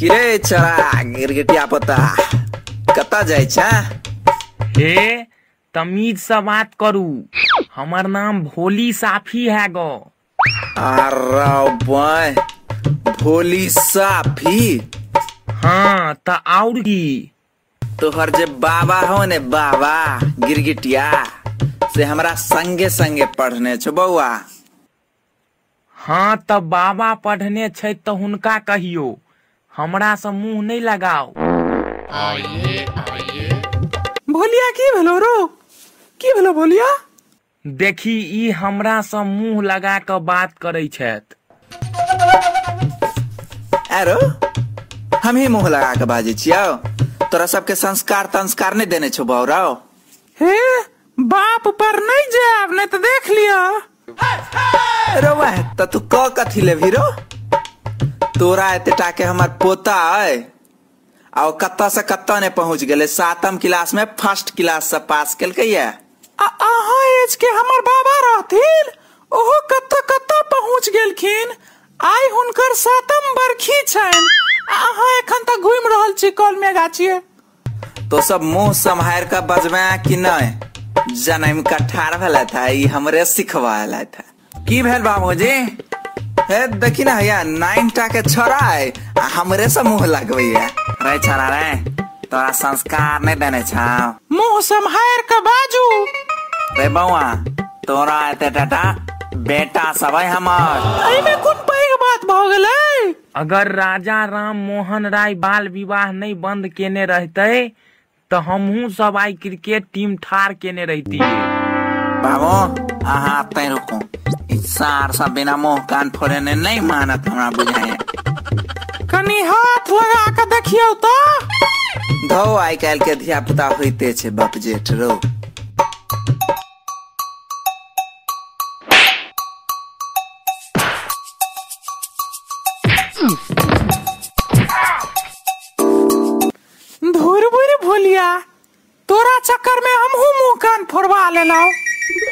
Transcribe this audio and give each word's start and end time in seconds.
किरे 0.00 0.38
छड़ा 0.38 1.02
गिरगिटिया 1.12 1.64
पता 1.72 1.96
कता 2.96 3.22
जाइ 3.30 3.46
छ 3.54 3.64
हे 4.76 4.94
तमीज 5.74 6.18
से 6.18 6.40
बात 6.50 6.74
करू 6.80 7.04
हमर 7.74 8.06
नाम 8.16 8.40
भोली 8.44 8.92
साफी 9.00 9.44
है 9.56 9.66
गो 9.76 9.88
अरे 10.78 11.52
बय 11.90 12.34
भोली 13.22 13.68
साफी 13.78 14.62
हाँ 15.64 16.14
त 16.28 16.40
और 16.58 16.80
की 16.88 17.02
तोहर 18.00 18.30
जे 18.36 18.46
बाबा 18.64 19.00
हो 19.08 19.24
ने 19.32 19.38
बाबा 19.54 19.94
गिरगिटिया 20.46 21.06
से 21.94 22.04
हमरा 22.10 22.34
संगे 22.48 22.88
संगे 22.90 23.24
पढ़ने 23.38 23.76
छो 23.76 23.92
बौआ 24.00 24.28
हाँ 25.96 26.36
त 26.50 26.60
बाबा 26.76 27.14
पढ़ने 27.26 27.68
छै 27.76 27.92
त 27.94 28.08
हुनका 28.22 28.58
कहियो 28.70 29.08
हमरा 29.80 30.14
से 30.22 30.30
मुँह 30.30 30.62
नहीं 30.62 30.80
लगाओ 30.80 31.26
आइए 32.22 32.84
आइए। 33.10 33.48
भोलिया 34.30 34.70
की 34.78 34.90
भेलो 34.96 35.16
रो? 35.18 35.46
की 36.20 36.32
भेलो 36.34 36.52
भोलिया? 36.52 36.86
देखी 37.64 38.16
ई 38.40 38.50
हमरा 38.60 39.00
से 39.02 39.22
मुँह 39.24 39.62
लगा 39.64 39.98
क 40.10 40.18
बात 40.30 40.52
करे 40.62 40.86
छथि। 40.88 41.34
आरो 43.98 44.18
हम 45.24 45.36
ही 45.36 45.48
मुँह 45.54 45.68
लगा 45.68 45.94
के 45.94 46.04
बाजे 46.12 46.34
छियौ। 46.34 46.74
तोरा 47.32 47.46
सबके 47.54 47.74
संस्कार 47.74 48.26
तंस्कार 48.34 48.74
नहीं 48.74 48.86
देने 48.88 49.08
छो 49.16 49.24
बौरा 49.24 49.62
हे 50.40 50.56
बाप 51.18 51.68
पर 51.80 51.98
नहीं 52.06 52.28
जाब 52.36 52.74
नहीं 52.76 52.86
तो 52.92 52.98
देख 53.08 53.30
लिया 53.30 53.60
रो 55.24 55.34
वह 55.40 55.62
त 55.80 55.90
तू 55.92 56.00
क 56.14 56.28
कथी 56.38 56.60
ले 56.60 56.74
रो? 56.90 57.04
तोरा 58.40 58.68
एते 58.74 58.90
टाके 58.98 59.24
हमर 59.24 59.48
पोता 59.62 59.94
है 59.94 60.36
और 61.38 61.50
कत्ता 61.60 61.88
से 61.88 62.02
कत्ता 62.02 62.38
ने 62.40 62.48
पहुँच 62.50 62.84
गेले? 62.84 63.06
सातम 63.06 63.56
क्लास 63.56 63.92
में 63.94 64.04
फ़र्स्ट 64.20 64.54
क्लास 64.56 64.84
से 64.90 64.98
पास 65.10 65.34
केलकै 65.34 65.62
ये। 65.62 65.82
आ- 66.40 66.56
अहाँ 66.68 67.02
एज 67.16 67.34
के 67.36 67.46
हमर 67.46 67.80
बाबा 67.88 68.14
रहथिन 68.26 68.88
ओहो 69.32 69.58
कत्ता 69.72 70.00
कत्ता 70.12 70.40
पहुँच 70.54 70.88
गेलखिन। 70.88 71.52
आइ 72.00 72.28
हुनकर 72.34 72.74
सातम 72.84 73.28
बरखी 73.38 73.82
छनि। 73.88 74.24
आ 74.70 74.80
अहाँ 74.88 75.10
एखन 75.18 75.44
तक 75.50 75.60
घुमि 75.62 75.94
रहल 75.94 76.12
छी 76.18 76.30
कल 76.40 76.56
में 76.56 76.74
गाछिए 76.74 77.18
तो 78.10 78.20
सब 78.22 78.42
मुँह 78.42 78.72
संभार 78.72 79.24
कर 79.24 79.40
बजबे 79.52 79.84
कि 80.08 80.16
नहीं? 80.16 81.14
जन्म 81.24 81.62
का 81.62 81.76
ठार 81.92 82.18
भेला 82.18 82.44
था 82.54 82.66
ई 82.68 82.84
हमरे 82.96 83.24
सिखवाला 83.24 84.02
था 84.16 84.28
की 84.68 84.82
भेल 84.82 85.02
बाबूजी? 85.02 85.54
हे 86.50 86.66
देखी 86.66 87.04
ना 87.04 87.14
भैया 87.16 87.42
नाइन 87.42 87.88
टा 87.96 88.06
के 88.08 88.22
छोरा 88.22 88.56
है 88.58 88.92
आ 89.18 89.26
हमरे 89.34 89.68
से 89.68 89.82
मुँह 89.82 90.04
लगबैया 90.06 90.66
रे 91.02 91.18
छोरा 91.26 91.48
रे 91.48 91.74
तोरा 92.26 92.50
संस्कार 92.60 93.20
नहीं 93.24 93.36
देने 93.36 93.62
छाव। 93.62 94.34
मुँह 94.36 94.60
सम्हार 94.68 95.22
के 95.30 95.38
बाजू। 95.46 95.84
रे 96.78 96.88
बउआ 96.96 97.22
तोरा 97.86 98.18
एते 98.30 98.50
टाटा 98.50 98.82
बेटा 99.46 99.92
सब 100.00 100.16
है 100.16 100.26
हमर। 100.30 100.90
एहिमे 101.12 101.34
कोन 101.42 101.62
पैघ 101.70 101.90
बात 102.02 102.26
भऽ 102.30 102.50
गेलै? 102.52 103.14
अगर 103.36 103.72
राजा 103.76 104.24
राम 104.34 104.56
मोहन 104.66 105.06
राय 105.14 105.34
बाल 105.46 105.68
विवाह 105.78 106.12
नहीं 106.12 106.34
बंद 106.40 106.68
केने 106.76 107.06
रहते 107.06 107.66
तो 108.30 108.38
हमहू 108.50 108.88
सब 108.98 109.16
आई 109.18 109.32
क्रिकेट 109.42 109.86
टीम 109.94 110.16
ठार 110.22 110.54
केने 110.62 110.84
रहती 110.84 111.18
बाबू 112.24 112.54
अहाँ 113.06 113.42
तै 113.54 113.68
रुकू। 113.68 114.00
सार 114.74 115.12
सब 115.18 115.32
बिना 115.34 115.56
मुँह 115.56 115.78
कान 115.90 116.10
फोड़े 116.16 116.40
ने 116.40 116.54
नहीं 116.54 116.80
मानत 116.88 117.28
हमरा 117.28 117.50
बुझाए 117.56 117.96
कनी 119.12 119.40
हाथ 119.50 119.90
लगा 119.92 120.24
के 120.38 120.44
देखियौ 120.54 120.92
तऽ 121.04 122.28
धो 122.32 122.44
आइ 122.56 122.76
काल्हि 122.84 123.04
के 123.04 123.14
धिया 123.24 123.40
पुता 123.50 123.66
होइते 123.78 124.12
छै 124.22 124.30
बाप 124.40 124.58
जेठ 124.66 124.90
रो 125.02 125.18
भोलिया 137.84 138.26
तोरा 139.08 139.38
चक्कर 139.44 139.80
में 139.84 139.92
हमहू 139.92 140.26
मुँह 140.38 140.54
कान 140.62 140.84
फोड़वा 140.90 141.28
लेलौ 141.30 141.60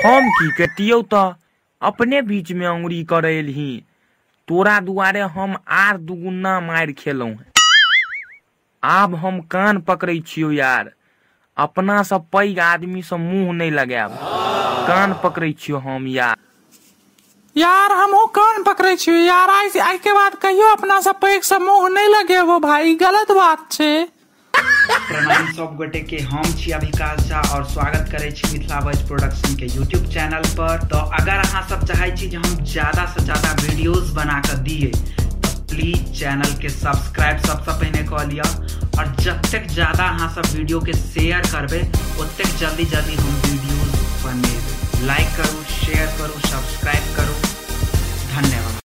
हम 0.06 0.28
की 0.38 0.50
कटियौ 0.58 1.00
तो 1.14 1.22
अपने 1.82 2.20
बीच 2.22 2.52
में 2.52 2.66
अंगुरी 2.66 3.02
करेलही। 3.04 3.70
तोरा 4.48 4.78
दुआरे 4.80 5.20
हम 5.30 5.56
आर 5.68 5.96
दुगुना 5.98 6.58
मार 6.60 6.92
खेलौ 6.92 7.28
आब 8.82 9.14
हम 9.14 9.40
कान 9.52 9.78
पकड़ै 9.80 10.18
छियौ 10.26 10.50
यार। 10.52 10.90
अपना 11.56 12.02
से 12.02 12.18
पैघ 12.32 12.58
आदमी 12.58 13.02
से 13.02 13.16
मुँह 13.18 13.52
नहीं 13.52 13.70
लगाब 13.70 14.18
कान 14.88 15.14
पकड़े 15.24 15.52
छियौ 15.52 15.78
हम 15.78 16.06
यार। 16.06 16.36
यार, 17.56 17.92
हमहू 17.92 18.26
कान 18.28 18.62
पकड़े 18.62 18.94
छी 18.96 19.12
यार। 19.28 19.50
आइ 19.50 19.98
के 19.98 20.12
बाद 20.12 20.34
कहियो 20.34 20.66
अपना 20.66 21.00
से 21.00 21.12
पैघ 21.12 21.40
से 21.42 21.58
मुँह 21.58 21.88
नहीं 21.88 22.08
लगेबो 22.08 22.58
भाई। 22.60 22.94
गलत 22.94 23.32
बात 23.32 23.70
छै। 23.72 24.08
प्रणाम 24.88 25.50
सब 25.52 25.74
गोटे 25.76 26.00
के 26.10 26.18
हम 26.30 26.52
छी 26.58 26.70
अभिकाश 26.72 27.20
झा 27.28 27.40
और 27.54 27.64
स्वागत 27.70 28.08
करे 28.12 28.30
छी 28.32 28.52
मिथिला 28.52 28.80
बज 28.80 29.02
प्रोडक्शन 29.08 29.54
के 29.56 29.66
यूट्यूब 29.74 30.04
चैनल 30.12 30.44
पर। 30.58 30.84
तो 30.92 30.98
अगर 31.20 31.38
अहाँ 31.38 31.62
सब 31.68 31.84
चाहे 31.86 32.10
छी 32.16 32.28
जे 32.28 32.36
हम 32.36 32.64
ज़्यादा 32.64 33.04
से 33.14 33.24
ज़्यादा 33.24 33.52
वीडियोस 33.62 34.10
बना 34.16 34.38
कर 34.48 34.56
दिए 34.68 34.86
तो 34.86 35.48
प्लीज़ 35.70 36.04
चैनल 36.20 36.52
के 36.62 36.68
सब्सक्राइब 36.70 37.38
सबसे 37.46 37.72
पहले 37.80 38.02
कऽ 38.08 38.24
लिअ। 38.32 38.48
और 38.98 39.14
जतेक 39.20 39.68
ज़्यादा 39.70 40.04
अहाँ 40.04 40.28
सब 40.34 40.56
वीडियो 40.56 40.80
के 40.80 40.92
शेयर 40.92 41.40
करबे, 41.52 41.80
ओतेक 42.20 42.56
जल्दी 42.60 42.84
जल्दी 42.94 43.14
हम 43.16 43.34
वीडियोस 43.44 43.92
बनेबै। 44.24 45.06
लाइक 45.06 45.28
करू 45.36 45.62
शेयर 45.74 46.06
करू 46.18 46.36
सब्सक्राइब 46.48 47.14
करू। 47.16 47.34
धन्यवाद। 48.34 48.76